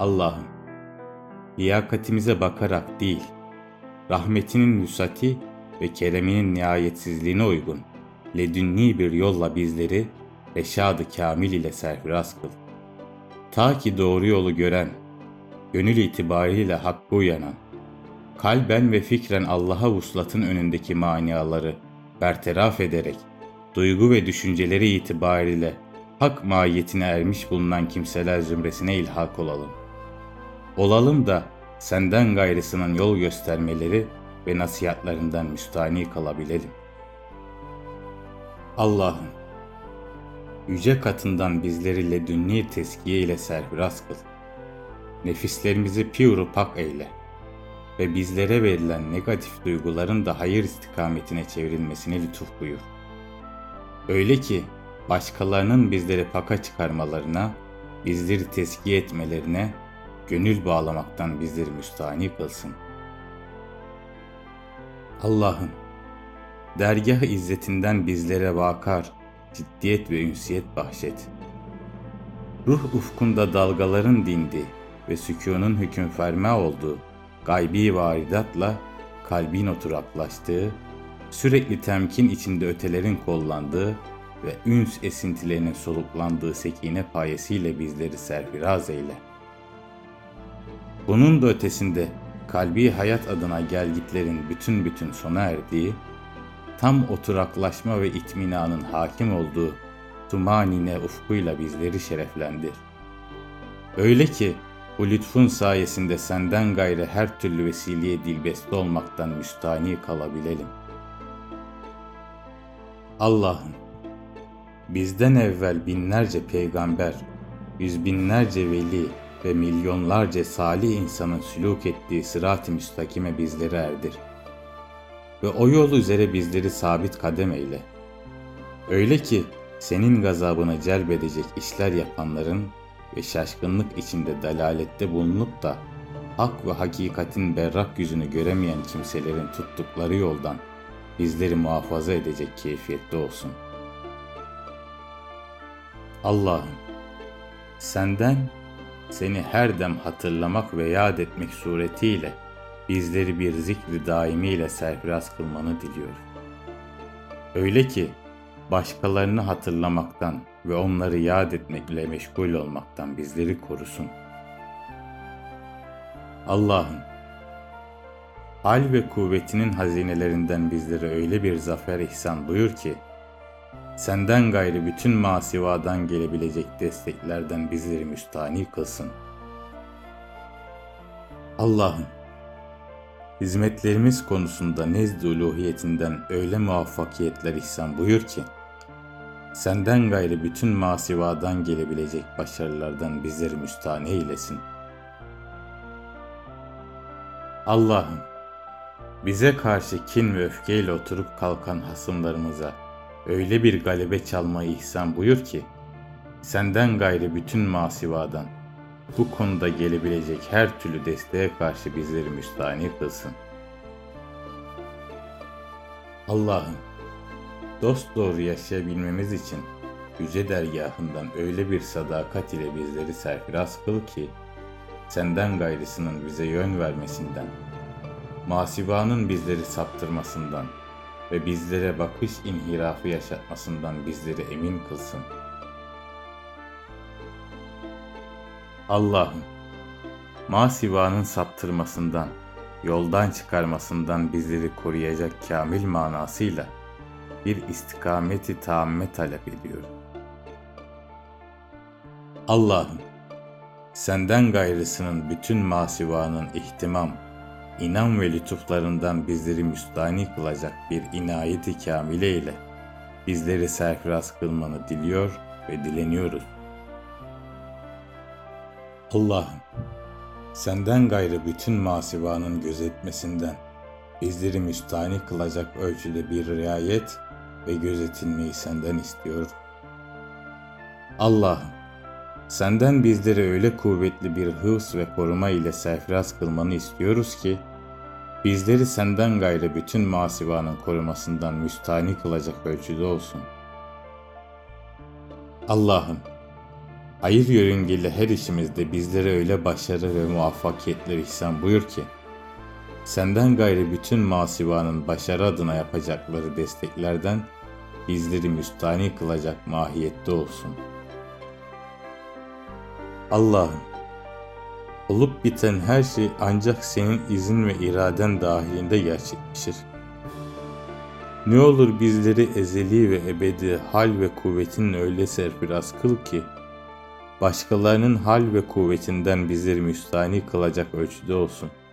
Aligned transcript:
Allah'ım, 0.00 0.44
liyakatimize 1.58 2.40
bakarak 2.40 3.00
değil, 3.00 3.22
rahmetinin 4.10 4.82
nüsati 4.82 5.36
ve 5.80 5.92
kereminin 5.92 6.54
nihayetsizliğine 6.54 7.44
uygun, 7.44 7.80
ledünni 8.36 8.98
bir 8.98 9.12
yolla 9.12 9.56
bizleri 9.56 10.06
reşadı 10.56 11.02
kamil 11.16 11.52
ile 11.52 11.72
serfiraz 11.72 12.40
kıl. 12.40 12.48
Ta 13.50 13.78
ki 13.78 13.98
doğru 13.98 14.26
yolu 14.26 14.56
gören, 14.56 14.88
gönül 15.72 15.96
itibariyle 15.96 16.74
hakkı 16.74 17.16
uyanan, 17.16 17.54
kalben 18.38 18.92
ve 18.92 19.00
fikren 19.00 19.44
Allah'a 19.44 19.90
vuslatın 19.90 20.42
önündeki 20.42 20.94
maniaları 20.94 21.76
bertaraf 22.20 22.80
ederek, 22.80 23.16
duygu 23.74 24.10
ve 24.10 24.26
düşünceleri 24.26 24.88
itibariyle 24.88 25.72
hak 26.18 26.44
mahiyetine 26.44 27.04
ermiş 27.04 27.50
bulunan 27.50 27.88
kimseler 27.88 28.40
zümresine 28.40 28.94
ilhak 28.94 29.38
olalım. 29.38 29.85
Olalım 30.76 31.26
da 31.26 31.42
senden 31.78 32.34
gayrısının 32.34 32.94
yol 32.94 33.16
göstermeleri 33.16 34.06
ve 34.46 34.58
nasihatlarından 34.58 35.46
müstani 35.46 36.10
kalabilelim. 36.10 36.70
Allah'ım, 38.76 39.26
yüce 40.68 41.00
katından 41.00 41.62
bizleri 41.62 42.10
ledünni 42.10 42.70
teskiye 42.70 43.20
ile 43.20 43.38
serfiraz 43.38 44.02
kıl. 44.08 44.14
Nefislerimizi 45.24 46.10
piyuru 46.10 46.48
pak 46.52 46.78
eyle 46.78 47.08
ve 47.98 48.14
bizlere 48.14 48.62
verilen 48.62 49.12
negatif 49.12 49.64
duyguların 49.64 50.26
da 50.26 50.40
hayır 50.40 50.64
istikametine 50.64 51.44
çevrilmesini 51.48 52.22
lütuf 52.22 52.48
buyur. 52.60 52.78
Öyle 54.08 54.40
ki 54.40 54.64
başkalarının 55.08 55.90
bizleri 55.90 56.26
paka 56.32 56.62
çıkarmalarına, 56.62 57.50
bizleri 58.04 58.50
teskiye 58.50 58.98
etmelerine, 58.98 59.74
gönül 60.28 60.64
bağlamaktan 60.64 61.40
bizleri 61.40 61.70
müstahni 61.70 62.36
kılsın. 62.36 62.72
Allah'ım, 65.22 65.70
dergah 66.78 67.22
izzetinden 67.22 68.06
bizlere 68.06 68.56
vakar, 68.56 69.12
ciddiyet 69.54 70.10
ve 70.10 70.22
ünsiyet 70.22 70.64
bahşet. 70.76 71.28
Ruh 72.66 72.94
ufkunda 72.94 73.52
dalgaların 73.52 74.26
dindi 74.26 74.66
ve 75.08 75.16
sükunun 75.16 75.76
hüküm 75.76 76.08
ferma 76.08 76.58
olduğu, 76.58 76.98
gaybi 77.44 77.94
varidatla 77.94 78.74
kalbin 79.28 79.66
oturaklaştığı, 79.66 80.70
sürekli 81.30 81.80
temkin 81.80 82.28
içinde 82.28 82.66
ötelerin 82.66 83.18
kollandığı 83.26 83.96
ve 84.44 84.56
üns 84.66 84.98
esintilerinin 85.02 85.72
soluklandığı 85.72 86.54
sekine 86.54 87.04
payesiyle 87.12 87.78
bizleri 87.78 88.18
serfiraz 88.18 88.90
eyle. 88.90 89.14
Bunun 91.06 91.42
da 91.42 91.46
ötesinde 91.46 92.08
kalbi 92.48 92.90
hayat 92.90 93.28
adına 93.28 93.60
gelgitlerin 93.60 94.40
bütün 94.50 94.84
bütün 94.84 95.12
sona 95.12 95.40
erdiği, 95.40 95.92
tam 96.78 97.10
oturaklaşma 97.10 98.00
ve 98.00 98.08
itminanın 98.08 98.80
hakim 98.80 99.36
olduğu 99.36 99.74
tumanine 100.30 100.98
ufkuyla 100.98 101.58
bizleri 101.58 102.00
şereflendir. 102.00 102.72
Öyle 103.96 104.26
ki 104.26 104.54
bu 104.98 105.06
lütfun 105.06 105.46
sayesinde 105.46 106.18
senden 106.18 106.74
gayrı 106.74 107.06
her 107.06 107.40
türlü 107.40 107.64
vesileye 107.64 108.24
dilbeste 108.24 108.76
olmaktan 108.76 109.28
müstani 109.28 109.96
kalabilelim. 110.06 110.66
Allah'ım, 113.20 113.72
bizden 114.88 115.34
evvel 115.34 115.86
binlerce 115.86 116.46
peygamber, 116.46 117.14
yüz 117.78 118.04
binlerce 118.04 118.70
veli 118.70 119.06
ve 119.44 119.54
milyonlarca 119.54 120.44
salih 120.44 120.96
insanın 120.96 121.40
sülûk 121.40 121.88
ettiği 121.88 122.24
sırat-ı 122.24 122.72
müstakime 122.72 123.38
bizleri 123.38 123.74
erdir. 123.74 124.12
Ve 125.42 125.48
o 125.48 125.68
yol 125.68 125.92
üzere 125.92 126.32
bizleri 126.32 126.70
sabit 126.70 127.18
kadem 127.18 127.52
eyle. 127.52 127.82
Öyle 128.90 129.18
ki 129.18 129.44
senin 129.78 130.22
gazabını 130.22 130.80
celbedecek 130.80 131.44
işler 131.56 131.92
yapanların 131.92 132.68
ve 133.16 133.22
şaşkınlık 133.22 133.98
içinde 133.98 134.42
dalalette 134.42 135.12
bulunup 135.12 135.62
da 135.62 135.76
hak 136.36 136.66
ve 136.66 136.72
hakikatin 136.72 137.56
berrak 137.56 137.98
yüzünü 137.98 138.30
göremeyen 138.30 138.82
kimselerin 138.92 139.46
tuttukları 139.46 140.14
yoldan 140.14 140.56
bizleri 141.18 141.54
muhafaza 141.54 142.12
edecek 142.12 142.48
keyfiyette 142.56 143.16
olsun. 143.16 143.50
Allah'ım, 146.24 146.68
senden 147.78 148.36
seni 149.10 149.42
her 149.42 149.78
dem 149.78 149.96
hatırlamak 149.96 150.76
ve 150.76 150.88
yad 150.88 151.18
etmek 151.18 151.50
suretiyle 151.50 152.32
bizleri 152.88 153.38
bir 153.38 153.52
zikri 153.52 154.06
daimiyle 154.06 154.68
serfiraz 154.68 155.36
kılmanı 155.36 155.80
diliyorum. 155.80 156.16
Öyle 157.54 157.88
ki 157.88 158.10
başkalarını 158.70 159.40
hatırlamaktan 159.40 160.40
ve 160.66 160.74
onları 160.74 161.18
yad 161.18 161.52
etmekle 161.52 162.06
meşgul 162.06 162.52
olmaktan 162.52 163.16
bizleri 163.16 163.60
korusun. 163.60 164.06
Allah'ım, 166.48 166.96
hal 168.62 168.92
ve 168.92 169.08
kuvvetinin 169.08 169.72
hazinelerinden 169.72 170.70
bizlere 170.70 171.08
öyle 171.08 171.42
bir 171.42 171.56
zafer 171.56 172.00
ihsan 172.00 172.48
buyur 172.48 172.76
ki, 172.76 172.94
senden 173.96 174.50
gayrı 174.50 174.86
bütün 174.86 175.12
masivadan 175.12 176.06
gelebilecek 176.06 176.66
desteklerden 176.80 177.70
bizleri 177.70 178.04
müstani 178.04 178.64
kılsın. 178.70 179.08
Allah'ım, 181.58 182.06
hizmetlerimiz 183.40 184.26
konusunda 184.26 184.86
nezd-i 184.86 185.26
uluhiyetinden 185.26 186.18
öyle 186.28 186.58
muvaffakiyetler 186.58 187.54
ihsan 187.54 187.98
buyur 187.98 188.20
ki, 188.20 188.42
senden 189.54 190.10
gayrı 190.10 190.44
bütün 190.44 190.68
masivadan 190.68 191.64
gelebilecek 191.64 192.24
başarılardan 192.38 193.24
bizleri 193.24 193.56
müstahane 193.56 194.10
eylesin. 194.10 194.58
Allah'ım, 197.66 198.18
bize 199.26 199.56
karşı 199.56 200.04
kin 200.04 200.34
ve 200.34 200.44
öfkeyle 200.44 200.92
oturup 200.92 201.38
kalkan 201.38 201.80
hasımlarımıza 201.80 202.85
öyle 203.28 203.62
bir 203.62 203.84
galebe 203.84 204.24
çalmayı 204.24 204.70
ihsan 204.70 205.16
buyur 205.16 205.44
ki, 205.44 205.62
senden 206.42 206.98
gayrı 206.98 207.34
bütün 207.34 207.60
masivadan, 207.60 208.46
bu 209.18 209.30
konuda 209.30 209.68
gelebilecek 209.68 210.38
her 210.50 210.80
türlü 210.80 211.04
desteğe 211.04 211.50
karşı 211.58 211.96
bizleri 211.96 212.30
müstahni 212.30 212.90
kılsın. 212.98 213.32
Allah'ım, 216.28 216.76
dost 217.82 218.06
doğru 218.16 218.40
yaşayabilmemiz 218.40 219.32
için 219.32 219.58
yüce 220.20 220.48
dergahından 220.48 221.26
öyle 221.38 221.70
bir 221.70 221.80
sadakat 221.80 222.54
ile 222.54 222.74
bizleri 222.76 223.12
serfiraz 223.12 223.78
kıl 223.84 224.06
ki, 224.06 224.30
senden 225.08 225.58
gayrısının 225.58 226.26
bize 226.26 226.44
yön 226.44 226.80
vermesinden, 226.80 227.46
masivanın 228.48 229.28
bizleri 229.28 229.64
saptırmasından 229.64 230.66
ve 231.32 231.46
bizlere 231.46 231.98
bakış 231.98 232.32
inhirafı 232.44 233.08
yaşatmasından 233.08 234.06
bizleri 234.06 234.42
emin 234.42 234.80
kılsın. 234.88 235.20
Allah'ım, 238.88 239.44
masivanın 240.48 241.22
saptırmasından, 241.22 242.28
yoldan 242.82 243.30
çıkarmasından 243.30 244.32
bizleri 244.32 244.70
koruyacak 244.82 245.32
kamil 245.48 245.84
manasıyla 245.84 246.66
bir 247.44 247.68
istikameti 247.68 248.60
tamme 248.60 249.12
talep 249.12 249.48
ediyorum. 249.48 249.90
Allah'ım, 252.48 252.98
senden 253.92 254.52
gayrısının 254.52 255.30
bütün 255.30 255.58
masivanın 255.58 256.48
ihtimam, 256.54 257.10
inan 257.80 258.20
ve 258.20 258.32
lütuflarından 258.32 259.28
bizleri 259.28 259.64
müstani 259.64 260.34
kılacak 260.34 260.72
bir 260.90 261.02
inayeti 261.12 261.84
kamile 261.84 262.30
ile 262.30 262.54
bizleri 263.26 263.68
serfiraz 263.68 264.38
kılmanı 264.38 264.88
diliyor 264.88 265.40
ve 265.68 265.84
dileniyoruz. 265.84 266.42
Allah'ım, 269.12 269.60
senden 270.54 271.08
gayrı 271.08 271.46
bütün 271.46 271.74
masivanın 271.74 272.60
gözetmesinden 272.60 273.56
bizleri 274.22 274.60
müstani 274.60 275.20
kılacak 275.28 275.76
ölçüde 275.76 276.30
bir 276.30 276.46
riayet 276.46 277.18
ve 277.66 277.74
gözetilmeyi 277.74 278.54
senden 278.54 278.98
istiyor. 278.98 279.46
Allah'ım, 281.18 281.75
senden 282.48 283.04
bizleri 283.04 283.50
öyle 283.50 283.76
kuvvetli 283.76 284.36
bir 284.36 284.52
hıfz 284.52 284.94
ve 284.94 285.06
koruma 285.16 285.50
ile 285.50 285.72
serfiraz 285.72 286.38
kılmanı 286.38 286.74
istiyoruz 286.74 287.36
ki, 287.36 287.58
bizleri 288.44 288.86
senden 288.86 289.40
gayrı 289.40 289.74
bütün 289.74 290.08
masivanın 290.08 290.76
korumasından 290.76 291.54
müstani 291.54 292.14
kılacak 292.18 292.66
ölçüde 292.66 293.04
olsun. 293.04 293.40
Allah'ım, 295.68 296.16
Hayır 297.20 297.48
yörüngeli 297.48 298.10
her 298.10 298.28
işimizde 298.28 298.92
bizlere 298.92 299.36
öyle 299.36 299.64
başarı 299.64 300.14
ve 300.14 300.24
muvaffakiyetler 300.24 301.18
ihsan 301.18 301.62
buyur 301.62 301.82
ki, 301.88 302.02
senden 303.04 303.56
gayrı 303.56 303.92
bütün 303.92 304.18
masivanın 304.18 305.08
başarı 305.08 305.46
adına 305.46 305.74
yapacakları 305.74 306.56
desteklerden 306.56 307.40
bizleri 308.08 308.48
müstani 308.48 309.14
kılacak 309.14 309.66
mahiyette 309.66 310.32
olsun. 310.32 310.76
Allah'ım, 313.30 313.80
olup 315.08 315.44
biten 315.44 315.80
her 315.80 316.02
şey 316.02 316.30
ancak 316.40 316.84
senin 316.84 317.20
izin 317.30 317.66
ve 317.66 317.74
iraden 317.74 318.40
dahilinde 318.40 318.98
gerçekleşir. 318.98 319.76
Ne 321.46 321.60
olur 321.60 322.00
bizleri 322.00 322.48
ezeli 322.56 323.10
ve 323.10 323.30
ebedi 323.30 323.80
hal 323.92 324.20
ve 324.20 324.28
kuvvetin 324.42 324.92
öyle 324.92 325.26
serfiraz 325.26 325.94
kıl 326.02 326.16
ki, 326.16 326.42
başkalarının 327.40 328.14
hal 328.14 328.52
ve 328.52 328.66
kuvvetinden 328.66 329.48
bizleri 329.48 329.80
müstani 329.80 330.46
kılacak 330.46 330.94
ölçüde 330.94 331.34
olsun.'' 331.34 331.85